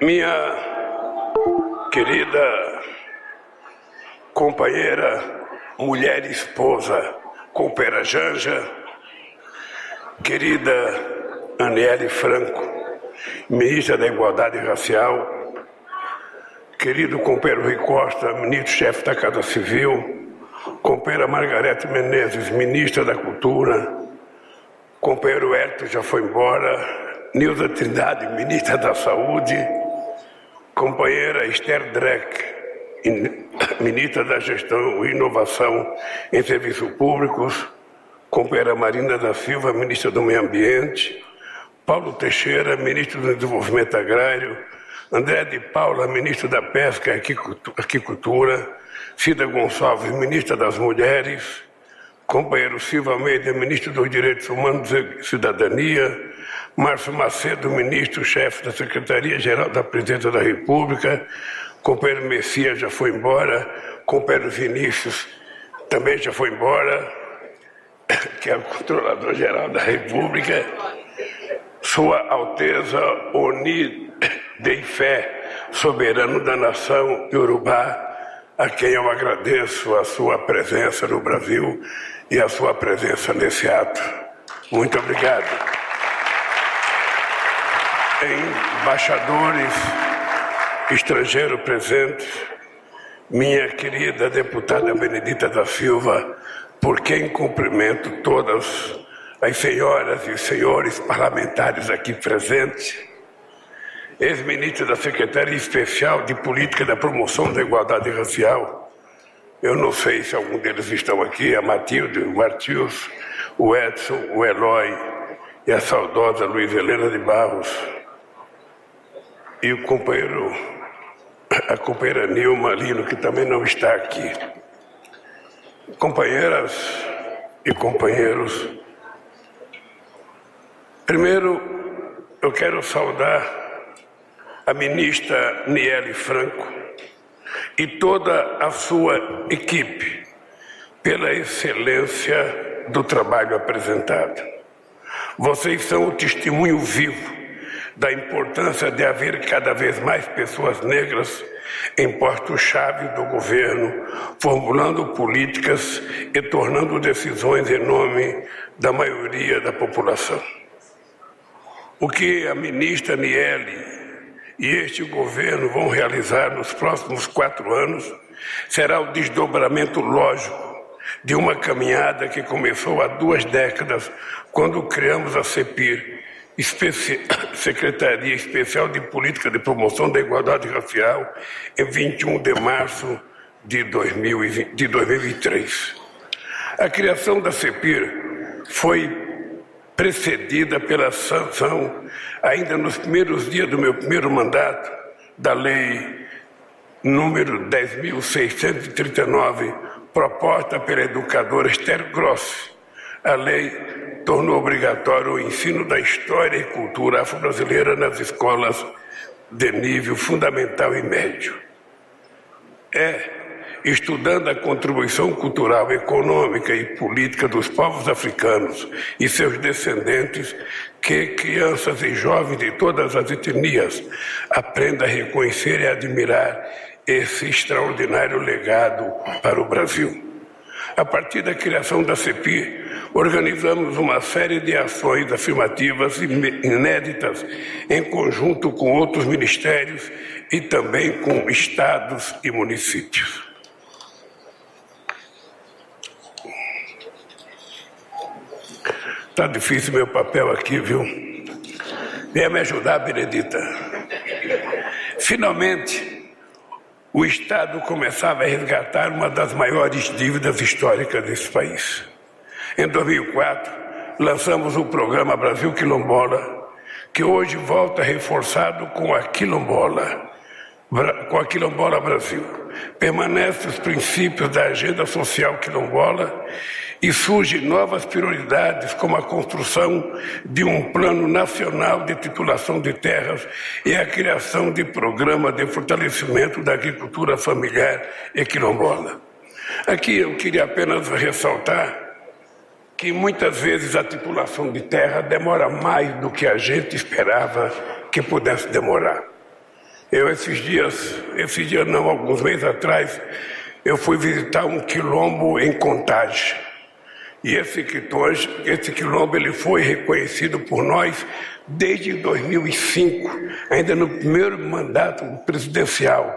[0.00, 0.52] Minha
[1.92, 2.82] querida
[4.32, 5.22] companheira,
[5.78, 7.14] mulher e esposa,
[7.52, 8.68] companheira Janja,
[10.22, 10.72] querida
[11.60, 12.60] Aniele Franco,
[13.48, 15.62] ministra da Igualdade Racial,
[16.76, 20.32] querido companheiro Rui Costa, ministro-chefe da Casa Civil,
[20.82, 23.96] companheira Margarete Menezes, ministra da Cultura,
[25.00, 29.83] companheiro Hélio já foi embora, Nilza Trindade, ministra da Saúde,
[30.74, 32.44] companheira Esther Dreck,
[33.80, 35.96] ministra da Gestão e Inovação
[36.32, 37.66] em Serviços Públicos,
[38.30, 41.24] companheira Marina da Silva, ministra do Meio Ambiente,
[41.86, 44.56] Paulo Teixeira, ministro do Desenvolvimento Agrário,
[45.12, 47.22] André de Paula, ministro da Pesca e
[47.76, 48.68] Aquicultura,
[49.16, 51.62] Cida Gonçalves, ministra das Mulheres,
[52.26, 56.33] companheiro Silva Almeida, ministro dos Direitos Humanos e Cidadania,
[56.76, 61.24] Márcio Macedo, ministro-chefe da Secretaria-Geral da Presidência da República,
[61.84, 63.64] companheiro Messias já foi embora,
[64.04, 65.28] companheiro Vinícius
[65.88, 67.12] também já foi embora,
[68.40, 70.66] que é o controlador-geral da República,
[71.80, 73.00] Sua Alteza
[73.34, 74.10] Oni
[74.58, 78.00] Deifé, soberano da nação Yorubá,
[78.58, 81.80] a quem eu agradeço a sua presença no Brasil
[82.32, 84.02] e a sua presença nesse ato.
[84.72, 85.83] Muito obrigado.
[88.26, 89.72] Embaixadores
[90.90, 92.26] estrangeiros presentes,
[93.30, 96.36] minha querida deputada Benedita da Silva,
[96.80, 98.98] por quem cumprimento todas
[99.40, 102.98] as senhoras e senhores parlamentares aqui presentes,
[104.20, 108.92] ex-ministro da Secretaria Especial de Política da Promoção da Igualdade Racial,
[109.62, 113.10] eu não sei se algum deles estão aqui, a Matilde, o Martius,
[113.56, 114.94] o Edson, o Eloy
[115.66, 117.93] e a saudosa Luiz Helena de Barros,
[119.64, 120.54] e o companheiro,
[121.70, 124.30] a companheira Nilma Lino, que também não está aqui.
[125.98, 127.02] Companheiras
[127.64, 128.68] e companheiros,
[131.06, 131.62] primeiro
[132.42, 133.42] eu quero saudar
[134.66, 136.70] a ministra Niele Franco
[137.78, 140.26] e toda a sua equipe
[141.02, 144.42] pela excelência do trabalho apresentado.
[145.38, 147.43] Vocês são o testemunho vivo
[147.96, 151.44] da importância de haver cada vez mais pessoas negras
[151.96, 154.06] em postos-chave do governo,
[154.40, 156.02] formulando políticas
[156.34, 158.44] e tornando decisões em nome
[158.78, 160.42] da maioria da população.
[162.00, 163.78] O que a ministra Niele
[164.58, 168.12] e este governo vão realizar nos próximos quatro anos
[168.68, 170.74] será o desdobramento lógico
[171.22, 174.10] de uma caminhada que começou há duas décadas,
[174.52, 176.23] quando criamos a CEPIR,
[177.54, 181.34] Secretaria Especial de Política de Promoção da Igualdade Racial,
[181.76, 183.20] em 21 de março
[183.64, 185.94] de, 2020, de 2023.
[186.78, 189.24] A criação da CEPIR foi
[189.96, 192.04] precedida pela sanção,
[192.42, 194.92] ainda nos primeiros dias do meu primeiro mandato,
[195.38, 196.24] da Lei
[197.02, 199.74] número 10.639,
[200.12, 202.72] proposta pela educadora Esther Gross.
[203.22, 203.70] A lei
[204.24, 208.84] tornou obrigatório o ensino da história e cultura afro-brasileira nas escolas
[209.50, 211.54] de nível fundamental e médio.
[212.92, 213.44] É
[213.84, 218.88] estudando a contribuição cultural, econômica e política dos povos africanos
[219.20, 220.56] e seus descendentes,
[221.02, 224.02] que crianças e jovens de todas as etnias
[224.50, 226.64] aprendam a reconhecer e admirar
[227.06, 229.04] esse extraordinário legado
[229.42, 230.23] para o Brasil.
[230.96, 237.44] A partir da criação da CEPI, organizamos uma série de ações afirmativas inéditas
[237.90, 240.10] em conjunto com outros ministérios
[240.52, 243.42] e também com estados e municípios.
[249.30, 251.02] Está difícil meu papel aqui, viu?
[252.32, 253.58] Venha me ajudar, Benedita.
[255.18, 256.13] Finalmente,
[257.16, 262.02] o Estado começava a resgatar uma das maiores dívidas históricas desse país.
[262.76, 263.72] Em 2004,
[264.18, 266.72] lançamos o programa Brasil Quilombola,
[267.12, 270.28] que hoje volta reforçado com a Quilombola,
[271.28, 272.44] com a Quilombola Brasil.
[272.98, 276.44] Permanecem os princípios da agenda social quilombola
[277.00, 280.12] e surgem novas prioridades, como a construção
[280.44, 283.46] de um plano nacional de titulação de terras
[283.84, 288.02] e a criação de programa de fortalecimento da agricultura familiar
[288.34, 289.20] e quilombola.
[289.86, 291.94] Aqui eu queria apenas ressaltar
[292.96, 297.70] que muitas vezes a titulação de terra demora mais do que a gente esperava
[298.10, 299.33] que pudesse demorar.
[300.14, 303.20] Eu esses dias, esses dias não, alguns meses atrás,
[303.84, 306.54] eu fui visitar um quilombo em Contagem.
[307.42, 307.84] E esse,
[308.64, 311.26] esse quilombo ele foi reconhecido por nós
[311.66, 313.28] desde 2005,
[313.68, 316.32] ainda no primeiro mandato presidencial.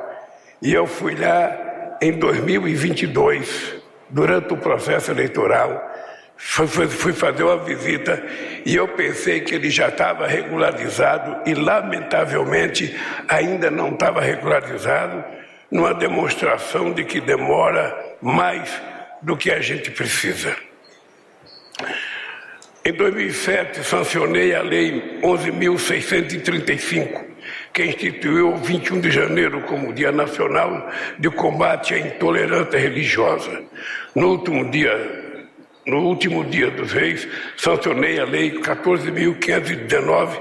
[0.59, 3.75] E eu fui lá em 2022,
[4.09, 5.87] durante o processo eleitoral,
[6.37, 8.23] fui, fui fazer uma visita
[8.65, 12.95] e eu pensei que ele já estava regularizado e, lamentavelmente,
[13.27, 15.23] ainda não estava regularizado,
[15.69, 18.81] numa demonstração de que demora mais
[19.21, 20.55] do que a gente precisa.
[22.85, 27.25] Em 2007, sancionei a Lei 11.635,
[27.73, 33.61] que instituiu o 21 de janeiro como Dia Nacional de Combate à Intolerância Religiosa.
[34.15, 35.16] No último dia
[35.87, 40.37] no último dia dos reis, sancionei a Lei 14.519,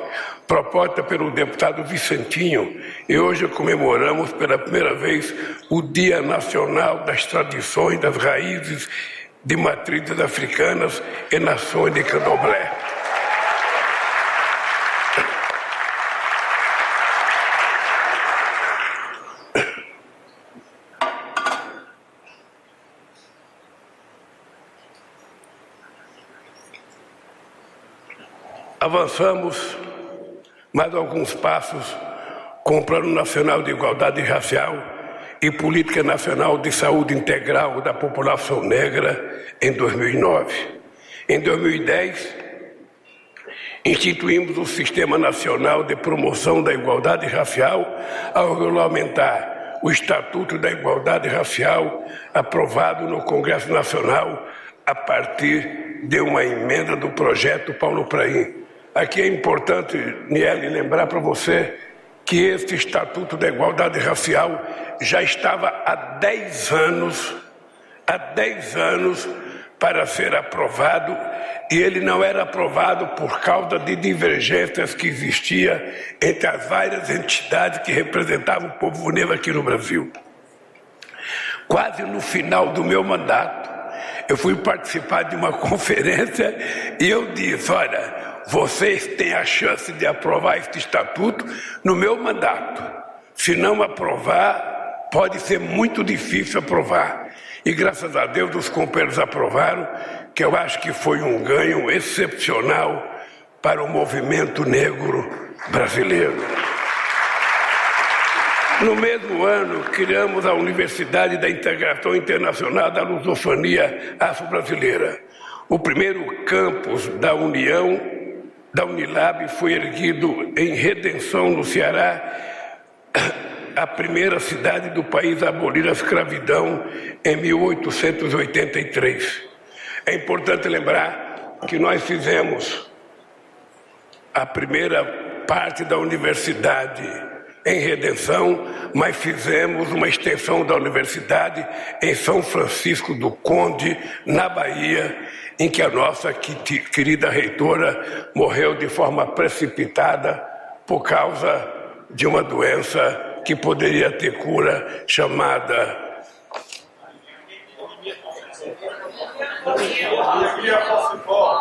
[0.46, 5.32] proposta pelo deputado Vicentinho, e hoje comemoramos pela primeira vez
[5.70, 8.88] o Dia Nacional das Tradições, das Raízes
[9.44, 11.00] de Matrizes Africanas
[11.30, 12.75] e Nações de Candomblé.
[28.86, 29.76] Avançamos
[30.72, 31.96] mais alguns passos
[32.62, 34.76] com o Plano Nacional de Igualdade Racial
[35.42, 40.54] e Política Nacional de Saúde Integral da População Negra em 2009.
[41.28, 42.32] Em 2010,
[43.84, 47.84] instituímos o Sistema Nacional de Promoção da Igualdade Racial
[48.32, 54.46] ao regulamentar o Estatuto da Igualdade Racial aprovado no Congresso Nacional
[54.86, 58.64] a partir de uma emenda do projeto Paulo Praim
[58.96, 59.94] Aqui é importante,
[60.30, 61.76] Niele, lembrar para você
[62.24, 64.58] que este Estatuto da Igualdade Racial
[65.02, 67.36] já estava há 10 anos,
[68.06, 69.28] há 10 anos
[69.78, 71.14] para ser aprovado,
[71.70, 77.80] e ele não era aprovado por causa de divergências que existia entre as várias entidades
[77.80, 80.10] que representavam o povo negro aqui no Brasil.
[81.68, 83.68] Quase no final do meu mandato,
[84.26, 86.56] eu fui participar de uma conferência
[86.98, 91.44] e eu disse: olha, vocês têm a chance de aprovar este estatuto
[91.82, 92.82] no meu mandato.
[93.34, 97.28] Se não aprovar, pode ser muito difícil aprovar.
[97.64, 99.86] E graças a Deus os companheiros aprovaram,
[100.34, 103.04] que eu acho que foi um ganho excepcional
[103.60, 105.28] para o movimento negro
[105.68, 106.36] brasileiro.
[108.80, 115.18] No mesmo ano, criamos a Universidade da Integração Internacional da Lusofonia Afro-Brasileira,
[115.68, 118.15] o primeiro campus da União
[118.76, 122.22] da Unilab foi erguido em Redenção, no Ceará,
[123.74, 126.84] a primeira cidade do país a abolir a escravidão
[127.24, 129.44] em 1883.
[130.04, 132.90] É importante lembrar que nós fizemos
[134.34, 135.02] a primeira
[135.48, 137.02] parte da universidade
[137.66, 138.64] em Redenção,
[138.94, 141.66] mas fizemos uma extensão da universidade
[142.00, 145.16] em São Francisco do Conde, na Bahia,
[145.58, 150.34] em que a nossa querida reitora morreu de forma precipitada
[150.86, 151.68] por causa
[152.10, 156.06] de uma doença que poderia ter cura chamada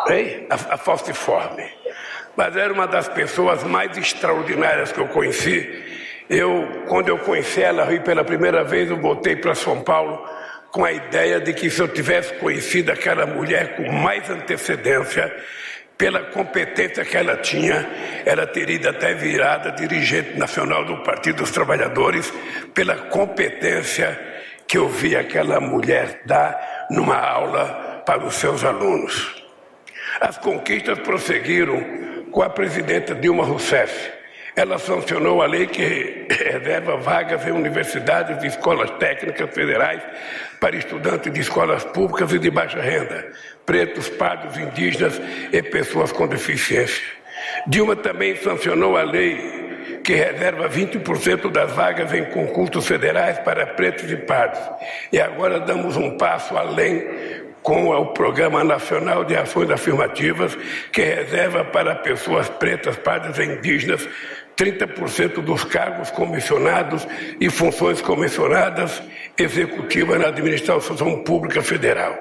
[0.08, 0.46] Ei?
[0.48, 1.68] A, a falciforme.
[2.36, 5.95] Mas era uma das pessoas mais extraordinárias que eu conheci.
[6.28, 10.24] Eu, quando eu conheci ela, e pela primeira vez, eu voltei para São Paulo
[10.72, 15.34] com a ideia de que se eu tivesse conhecido aquela mulher com mais antecedência,
[15.96, 17.88] pela competência que ela tinha,
[18.26, 22.32] ela teria ido até virada dirigente nacional do Partido dos Trabalhadores,
[22.74, 24.18] pela competência
[24.66, 29.42] que eu vi aquela mulher dar numa aula para os seus alunos.
[30.20, 31.82] As conquistas prosseguiram
[32.30, 34.15] com a presidenta Dilma Rousseff
[34.56, 40.02] ela sancionou a lei que reserva vagas em universidades e escolas técnicas federais
[40.58, 43.30] para estudantes de escolas públicas e de baixa renda,
[43.66, 45.20] pretos, pardos, indígenas
[45.52, 47.04] e pessoas com deficiência.
[47.66, 49.66] Dilma também sancionou a lei
[50.02, 54.60] que reserva 20% das vagas em concursos federais para pretos e pardos.
[55.12, 57.04] E agora damos um passo além
[57.66, 60.56] com o Programa Nacional de Ações Afirmativas,
[60.92, 64.08] que reserva para pessoas pretas, pardas e indígenas
[64.56, 67.06] 30% dos cargos comissionados
[67.40, 69.02] e funções comissionadas
[69.36, 72.16] executivas na administração pública federal.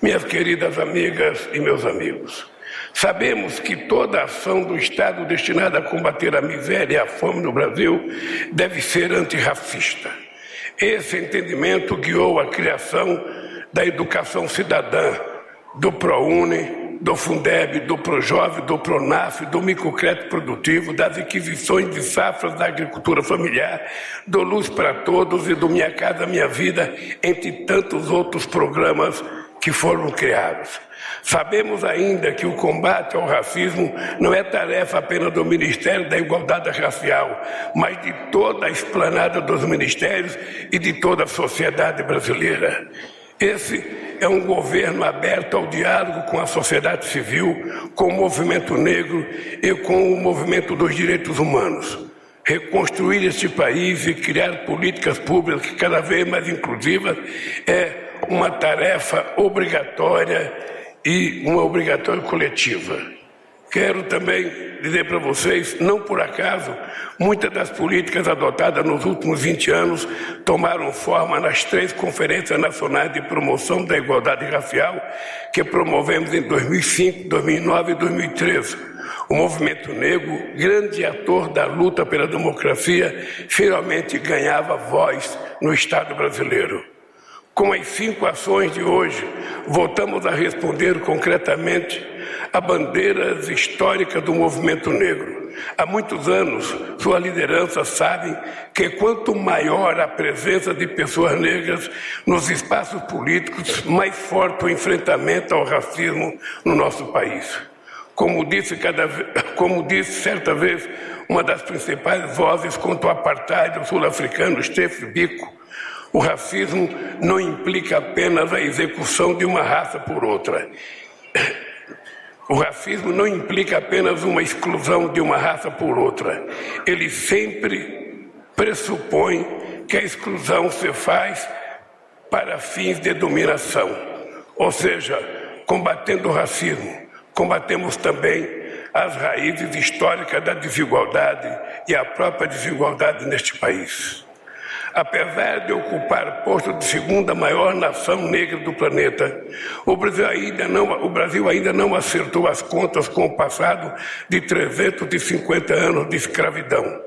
[0.00, 2.46] Minhas queridas amigas e meus amigos,
[2.92, 7.52] Sabemos que toda ação do Estado destinada a combater a miséria e a fome no
[7.52, 8.10] Brasil
[8.52, 10.10] deve ser antirracista.
[10.80, 13.22] Esse entendimento guiou a criação
[13.70, 15.12] da educação cidadã,
[15.74, 22.54] do ProUni, do Fundeb, do Projove, do Pronaf, do microcrédito produtivo, das aquisições de safras
[22.54, 23.80] da agricultura familiar,
[24.26, 29.22] do Luz para Todos e do Minha Casa Minha Vida, entre tantos outros programas
[29.60, 30.80] que foram criados.
[31.22, 36.70] Sabemos ainda que o combate ao racismo não é tarefa apenas do Ministério da Igualdade
[36.70, 37.40] Racial,
[37.72, 40.36] mas de toda a esplanada dos ministérios
[40.72, 42.88] e de toda a sociedade brasileira.
[43.38, 43.84] Esse
[44.18, 49.26] é um governo aberto ao diálogo com a sociedade civil, com o movimento negro
[49.62, 51.98] e com o movimento dos direitos humanos.
[52.46, 57.18] Reconstruir este país e criar políticas públicas cada vez mais inclusivas
[57.66, 57.92] é
[58.28, 60.52] uma tarefa obrigatória
[61.04, 62.98] e uma obrigatória coletiva.
[63.70, 66.74] Quero também dizer para vocês, não por acaso,
[67.18, 70.08] muitas das políticas adotadas nos últimos 20 anos
[70.44, 75.00] tomaram forma nas três conferências nacionais de promoção da igualdade racial
[75.52, 78.76] que promovemos em 2005, 2009 e 2013.
[79.28, 86.95] O movimento negro, grande ator da luta pela democracia, finalmente ganhava voz no Estado brasileiro.
[87.56, 89.26] Com as cinco ações de hoje,
[89.66, 92.06] voltamos a responder concretamente
[92.52, 95.50] a bandeiras históricas do movimento negro.
[95.78, 96.66] Há muitos anos,
[96.98, 98.36] sua liderança sabe
[98.74, 101.90] que quanto maior a presença de pessoas negras
[102.26, 107.58] nos espaços políticos, mais forte o enfrentamento ao racismo no nosso país.
[108.14, 109.08] Como disse, cada,
[109.56, 110.86] como disse certa vez
[111.26, 115.55] uma das principais vozes contra o apartheid sul-africano, Stephen Biko,
[116.16, 116.88] o racismo
[117.20, 120.66] não implica apenas a execução de uma raça por outra.
[122.48, 126.42] O racismo não implica apenas uma exclusão de uma raça por outra.
[126.86, 129.46] Ele sempre pressupõe
[129.86, 131.46] que a exclusão se faz
[132.30, 133.94] para fins de dominação.
[134.56, 135.18] Ou seja,
[135.66, 136.98] combatendo o racismo,
[137.34, 138.48] combatemos também
[138.94, 141.46] as raízes históricas da desigualdade
[141.86, 144.25] e a própria desigualdade neste país.
[144.96, 149.44] Apesar de ocupar posto de segunda maior nação negra do planeta,
[149.84, 153.94] o Brasil ainda não, o Brasil ainda não acertou as contas com o passado
[154.26, 156.98] de 350 anos de escravidão.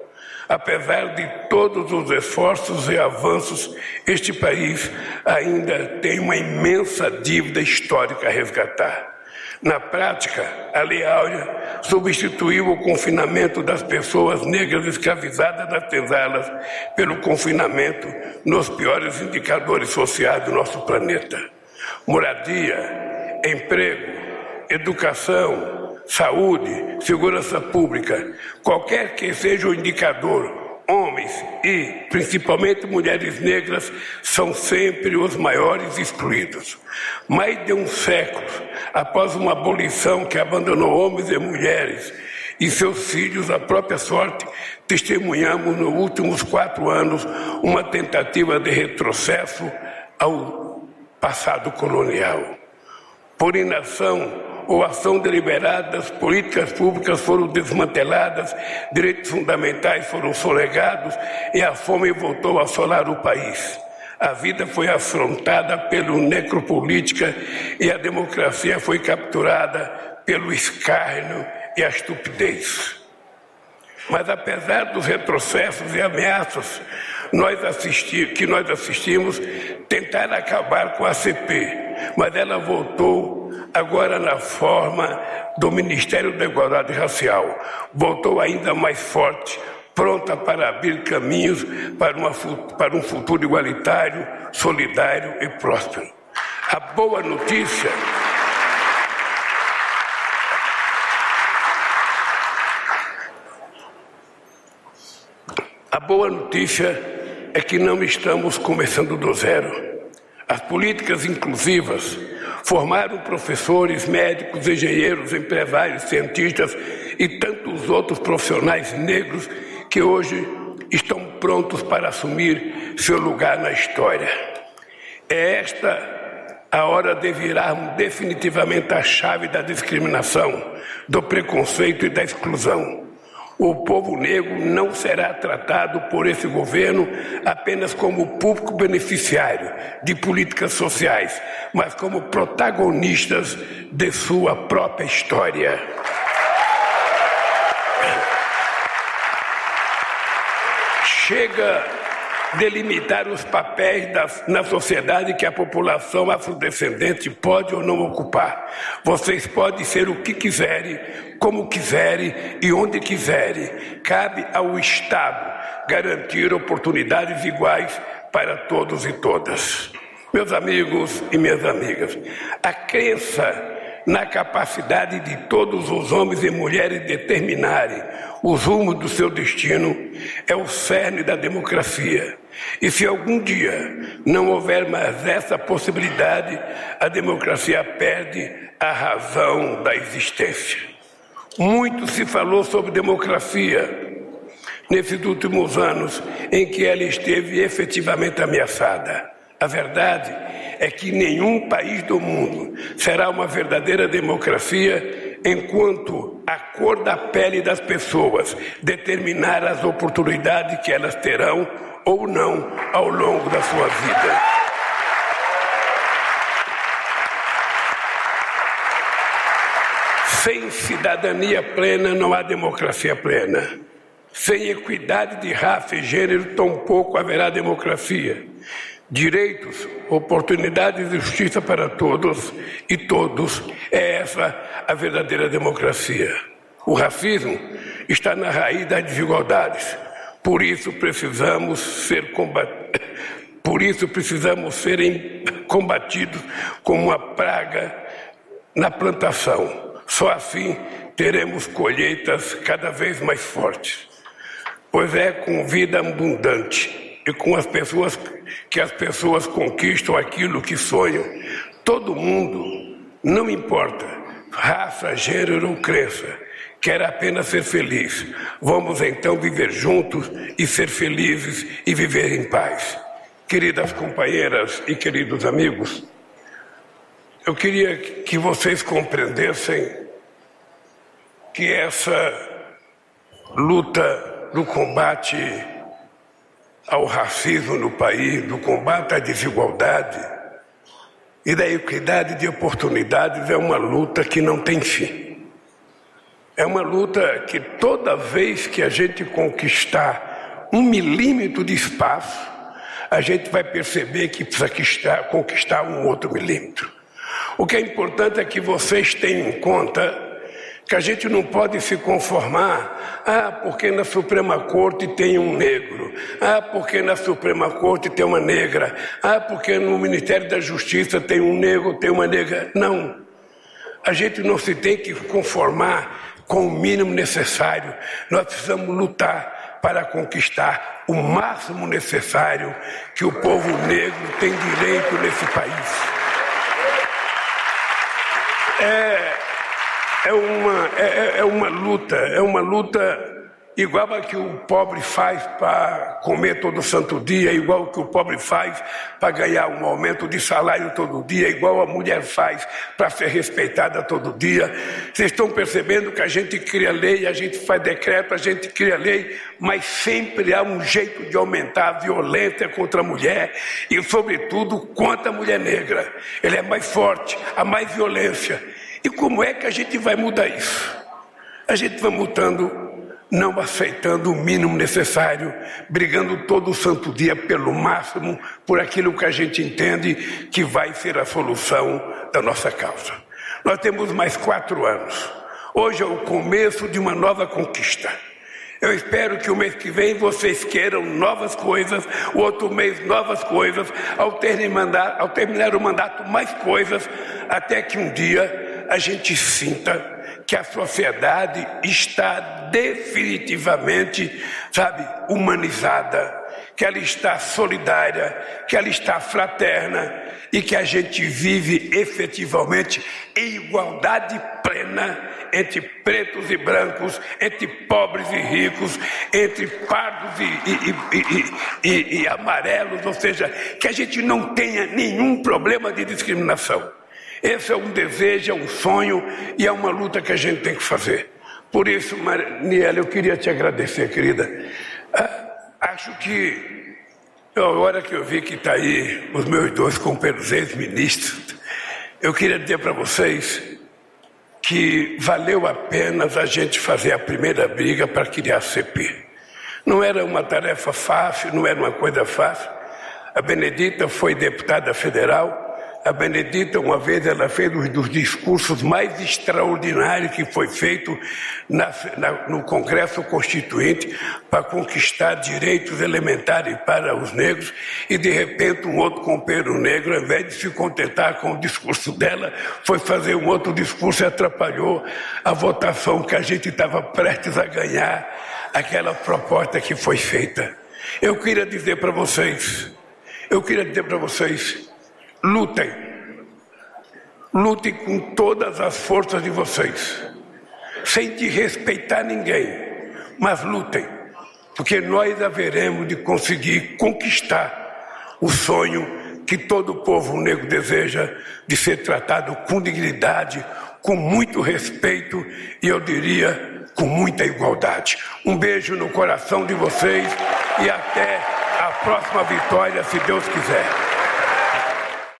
[0.47, 4.91] Apesar de todos os esforços e avanços, este país
[5.25, 9.18] ainda tem uma imensa dívida histórica a resgatar.
[9.61, 16.49] Na prática, a Lei Áurea substituiu o confinamento das pessoas negras escravizadas nas senzalas
[16.95, 18.07] pelo confinamento
[18.45, 21.37] nos piores indicadores sociais do nosso planeta:
[22.07, 24.13] moradia, emprego,
[24.69, 33.91] educação, saúde, segurança pública, qualquer que seja o indicador homens e, principalmente, mulheres negras
[34.23, 36.77] são sempre os maiores excluídos.
[37.27, 38.45] Mais de um século
[38.93, 42.11] após uma abolição que abandonou homens e mulheres
[42.59, 44.45] e seus filhos à própria sorte,
[44.85, 47.25] testemunhamos nos últimos quatro anos
[47.63, 49.71] uma tentativa de retrocesso
[50.17, 50.83] ao
[51.21, 52.57] passado colonial.
[53.37, 58.55] Por inação ou ação deliberadas, políticas públicas foram desmanteladas,
[58.93, 61.17] direitos fundamentais foram sonegados
[61.55, 63.79] e a fome voltou a assolar o país.
[64.19, 67.35] A vida foi afrontada pelo necropolítica
[67.79, 71.43] e a democracia foi capturada pelo escárnio
[71.75, 72.95] e a estupidez.
[74.07, 76.79] Mas apesar dos retrocessos e ameaças
[77.33, 77.59] nós
[78.35, 79.41] que nós assistimos,
[79.87, 85.19] tentaram acabar com a CP, mas ela voltou agora na forma
[85.57, 87.59] do Ministério da Igualdade Racial.
[87.93, 89.59] Voltou ainda mais forte,
[89.93, 91.65] pronta para abrir caminhos
[91.97, 92.31] para, uma,
[92.77, 96.07] para um futuro igualitário, solidário e próspero.
[96.71, 97.89] A boa notícia.
[105.91, 106.89] A boa notícia
[107.53, 109.88] é que não estamos começando do zero.
[110.49, 112.17] As políticas inclusivas
[112.63, 116.77] Formaram professores, médicos, engenheiros, empresários, cientistas
[117.17, 119.49] e tantos outros profissionais negros
[119.89, 120.47] que hoje
[120.91, 124.29] estão prontos para assumir seu lugar na história.
[125.27, 130.63] É esta a hora de virarmos definitivamente a chave da discriminação,
[131.07, 133.08] do preconceito e da exclusão.
[133.61, 137.05] O povo negro não será tratado por esse governo
[137.45, 139.69] apenas como público beneficiário
[140.01, 141.41] de políticas sociais,
[141.73, 143.57] mas como protagonistas
[143.91, 145.77] de sua própria história.
[151.03, 151.98] Chega
[152.57, 154.07] delimitar os papéis
[154.47, 158.67] na sociedade que a população afrodescendente pode ou não ocupar.
[159.03, 160.99] Vocês podem ser o que quiserem,
[161.39, 163.69] como quiserem e onde quiserem.
[164.03, 167.99] Cabe ao Estado garantir oportunidades iguais
[168.31, 169.91] para todos e todas.
[170.33, 172.17] Meus amigos e minhas amigas,
[172.61, 178.01] a crença na capacidade de todos os homens e mulheres determinarem
[178.41, 179.95] os rumos do seu destino
[180.47, 182.38] é o cerne da democracia.
[182.81, 186.59] E se algum dia não houver mais essa possibilidade,
[186.99, 190.79] a democracia perde a razão da existência.
[191.57, 194.09] Muito se falou sobre democracia
[194.89, 199.29] nesses últimos anos em que ela esteve efetivamente ameaçada.
[199.59, 200.33] A verdade
[200.79, 207.61] é que nenhum país do mundo será uma verdadeira democracia enquanto a cor da pele
[207.61, 211.67] das pessoas determinar as oportunidades que elas terão
[212.09, 214.41] ou não ao longo da sua vida.
[220.41, 223.79] Sem cidadania plena não há democracia plena.
[224.33, 228.47] Sem equidade de raça e gênero, tampouco haverá democracia
[229.11, 232.53] direitos, oportunidades e justiça para todos
[232.87, 233.63] e todos.
[233.91, 234.55] É essa
[234.87, 236.35] a verdadeira democracia.
[236.85, 237.59] O racismo
[238.07, 239.97] está na raiz das desigualdades.
[240.43, 243.09] Por isso precisamos ser combatidos.
[243.63, 244.83] Por isso precisamos
[245.67, 246.41] combatidos
[246.83, 247.95] como uma praga
[248.75, 250.01] na plantação.
[250.07, 250.75] Só assim
[251.15, 254.07] teremos colheitas cada vez mais fortes.
[254.91, 258.19] Pois é com vida abundante e com as pessoas
[258.69, 261.23] que as pessoas conquistam aquilo que sonham.
[261.83, 264.19] Todo mundo, não importa
[264.51, 266.27] raça, gênero ou crença,
[266.81, 268.25] quer apenas ser feliz.
[268.61, 272.97] Vamos então viver juntos e ser felizes e viver em paz.
[273.47, 276.03] Queridas companheiras e queridos amigos,
[277.45, 280.07] eu queria que vocês compreendessem
[281.53, 282.49] que essa
[283.55, 285.35] luta do combate
[286.87, 290.19] ao racismo no país, do combate à desigualdade
[291.45, 295.28] e da equidade de oportunidades é uma luta que não tem fim.
[296.59, 302.37] É uma luta que toda vez que a gente conquistar um milímetro de espaço,
[303.09, 306.91] a gente vai perceber que precisa conquistar, um outro milímetro.
[307.57, 310.13] O que é importante é que vocês tenham em conta
[310.85, 316.13] que a gente não pode se conformar, ah, porque na Suprema Corte tem um negro,
[316.41, 321.39] ah, porque na Suprema Corte tem uma negra, ah, porque no Ministério da Justiça tem
[321.39, 322.69] um negro, tem uma negra.
[322.75, 323.29] Não.
[324.05, 327.93] A gente não se tem que conformar com o mínimo necessário.
[328.29, 332.75] Nós precisamos lutar para conquistar o máximo necessário
[333.15, 336.19] que o povo negro tem direito nesse país.
[338.81, 339.33] É,
[340.25, 343.38] é uma, é, é, é uma luta, é uma luta
[343.81, 348.37] igual a que o pobre faz para comer todo santo dia, igual que o pobre
[348.37, 348.83] faz
[349.19, 354.03] para ganhar um aumento de salário todo dia, igual a mulher faz para ser respeitada
[354.03, 354.73] todo dia.
[355.13, 358.97] Vocês estão percebendo que a gente cria lei, a gente faz decreto, a gente cria
[358.97, 363.53] lei, mas sempre há um jeito de aumentar a violência contra a mulher
[363.89, 366.11] e, sobretudo, contra a mulher negra.
[366.43, 368.61] Ele é mais forte, há mais violência.
[369.03, 370.97] E como é que a gente vai mudar isso?
[371.67, 372.88] A gente vai mudando,
[373.31, 375.53] não aceitando o mínimo necessário,
[375.87, 380.15] brigando todo santo dia pelo máximo, por aquilo que a gente entende
[380.51, 382.01] que vai ser a solução
[382.33, 383.13] da nossa causa.
[383.63, 385.31] Nós temos mais quatro anos.
[385.73, 388.09] Hoje é o começo de uma nova conquista.
[388.81, 393.43] Eu espero que o mês que vem vocês queiram novas coisas, o outro mês novas
[393.43, 394.39] coisas, ao,
[395.19, 397.07] ao terminar o mandato mais coisas,
[397.49, 400.18] até que um dia a gente sinta
[400.49, 402.39] que a sociedade está
[402.71, 406.43] definitivamente, sabe, humanizada,
[406.75, 408.35] que ela está solidária,
[408.67, 410.11] que ela está fraterna
[410.51, 412.99] e que a gente vive efetivamente
[413.37, 415.19] em igualdade plena
[415.53, 418.99] entre pretos e brancos, entre pobres e ricos,
[419.31, 425.43] entre pardos e, e, e, e amarelos, ou seja, que a gente não tenha nenhum
[425.43, 426.98] problema de discriminação.
[427.41, 429.23] Esse é um desejo, é um sonho
[429.57, 431.29] e é uma luta que a gente tem que fazer.
[431.71, 434.49] Por isso, Mariela, eu queria te agradecer, querida.
[435.13, 436.95] Ah, acho que,
[437.55, 441.55] a hora que eu vi que está aí os meus dois companheiros ex-ministros,
[442.21, 443.61] eu queria dizer para vocês
[444.61, 449.25] que valeu a pena a gente fazer a primeira briga para criar a CP.
[449.85, 452.69] Não era uma tarefa fácil, não era uma coisa fácil.
[453.33, 455.68] A Benedita foi deputada federal,
[456.09, 461.15] a Benedita, uma vez, ela fez um dos discursos mais extraordinários que foi feito
[461.69, 464.17] na, na, no Congresso Constituinte
[464.49, 467.71] para conquistar direitos elementares para os negros
[468.09, 472.11] e, de repente, um outro companheiro negro, ao invés de se contentar com o discurso
[472.11, 472.51] dela,
[472.83, 475.05] foi fazer um outro discurso e atrapalhou
[475.45, 478.27] a votação que a gente estava prestes a ganhar,
[478.73, 480.75] aquela proposta que foi feita.
[481.21, 482.91] Eu queria dizer para vocês,
[483.47, 484.88] eu queria dizer para vocês,
[485.43, 485.89] Lutem.
[487.53, 490.21] Lutem com todas as forças de vocês,
[491.03, 492.67] sem desrespeitar ninguém,
[493.39, 494.05] mas lutem,
[494.75, 501.33] porque nós haveremos de conseguir conquistar o sonho que todo povo negro deseja
[501.65, 503.65] de ser tratado com dignidade,
[504.01, 505.43] com muito respeito
[505.81, 508.17] e eu diria com muita igualdade.
[508.45, 510.27] Um beijo no coração de vocês
[510.83, 511.37] e até
[511.79, 514.08] a próxima vitória, se Deus quiser.